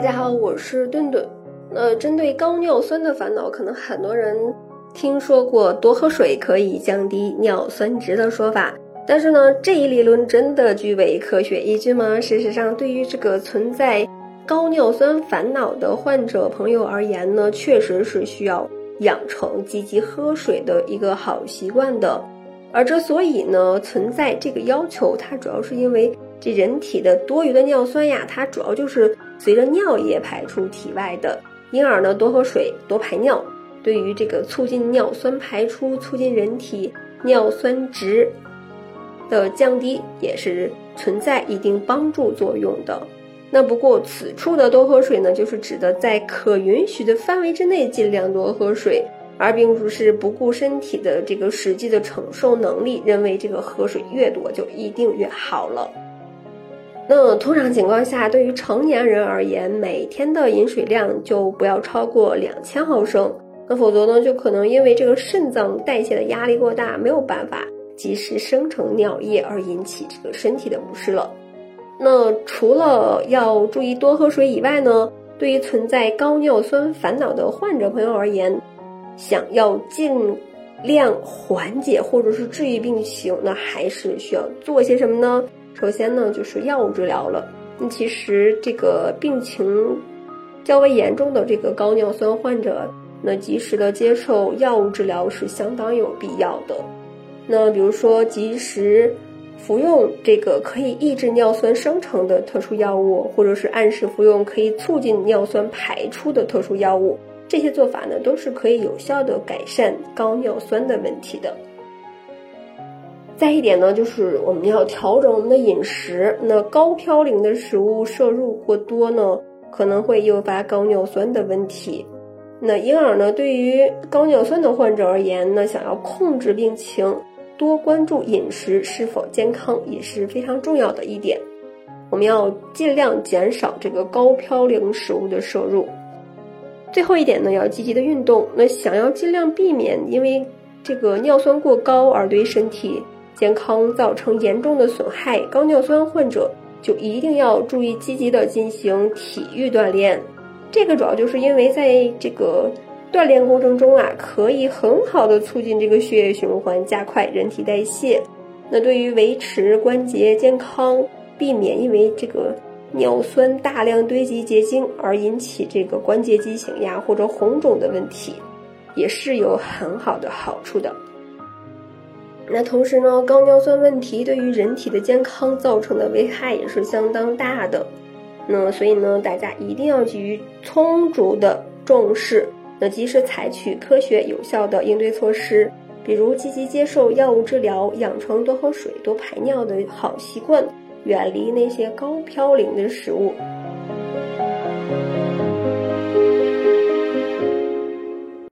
[0.00, 1.28] 大家好，我是顿顿。
[1.70, 4.34] 那针对高尿酸的烦恼，可能很多人
[4.94, 8.74] 听说过多喝水可以降低尿酸值的说法，
[9.06, 12.18] 但是呢，这一理论真的具备科学依据吗？
[12.18, 14.08] 事实上，对于这个存在
[14.46, 18.66] 高尿酸烦恼的患者朋友而言呢，确实是需要
[19.00, 22.18] 养成积极喝水的一个好习惯的。
[22.72, 31.38] 而之所以呢存在这个要求，它主要是因为这人体的多余的尿酸呀，它主要就是随着尿液排出体外的，
[31.70, 33.44] 因而呢多喝水、多排尿，
[33.82, 38.26] 对于这个促进尿酸排出、促进人体尿酸值
[39.28, 43.00] 的降低也是存在一定帮助作用的。
[43.50, 49.04] 那不过此处的多喝水呢，就是指的在可允许的范围之内尽量多喝水。
[49.42, 55.90] 而并不是不顾身体的这个实际的承受能力，认为这个喝水越多就一定越好了。
[57.12, 63.34] 那通常情况下，对于成年人而言，每天的饮水量就不要超过两千毫升。
[63.68, 71.28] 那否则呢，就可能因为这个肾脏代谢的压力过大，没有办法及时生成尿液，而引起这个身体的不适了。
[71.98, 78.56] 那除了要注意多喝水以外呢，对于存在高尿酸烦恼的患者朋友而言，
[79.16, 80.12] 想要尽
[80.84, 85.42] 量缓解或者是治愈病情，那还是需要做些什么呢？
[85.74, 87.46] 首先呢，就是药物治疗了。
[87.78, 89.96] 那其实这个病情
[90.64, 92.86] 较为严重的这个高尿酸患者，
[93.22, 96.74] 那及时的接受药物治疗是相当有必要的。
[97.46, 99.14] 那比如说及时
[99.56, 107.18] 服用这个可以抑制尿酸生成的特殊药物，或者是按时服用可以促进尿酸排出的特殊药物。
[107.48, 111.56] 这些做法呢，都是可以有效的改善高尿酸的问题的。
[113.40, 116.38] 再一点呢，就是我们要调整我们的饮食。
[116.42, 122.04] 那高嘌呤的食物摄入过多呢，可能会诱发高尿酸的问题。
[122.60, 127.16] 那因而呢，对于高尿酸的患者而言呢，想要控制病情，
[127.56, 131.40] 多关注饮食是否健康也是非常重要的一点。
[132.10, 135.88] 我们要尽量减少这个高嘌呤食物的摄入。
[136.92, 138.46] 最后一点呢，要积极的运动。
[138.54, 140.44] 那想要尽量避免因为
[140.82, 143.02] 这个尿酸过高而对身体
[143.40, 146.50] 健康造成严重的损害，高尿酸患者
[146.82, 150.20] 就一定要注意积极的进行体育锻炼。
[150.70, 152.70] 这个主要就是因为在这个
[153.10, 158.22] 锻炼过程中啊，可以很好的促进这个血液循环，加快人体代谢。
[158.70, 161.02] 那对于维持关节健康，
[161.38, 162.54] 避免因为这个。
[162.92, 168.34] 尿酸大量堆积结晶而引起这个关节畸形呀或者红肿的问题，
[168.96, 170.92] 也是有很好的好处的。
[172.52, 177.86] 那同时呢，高尿酸问题对于人体的健康造成的危害也是相当大的。
[178.46, 185.70] 那所以呢，大家一定要给予充足的重视，那及时采取科学有效的应对措施，
[186.04, 190.64] 比如积极接受药物治疗，养成多喝水、多排尿的好习惯。
[191.04, 193.32] 远离那些高嘌呤的食物。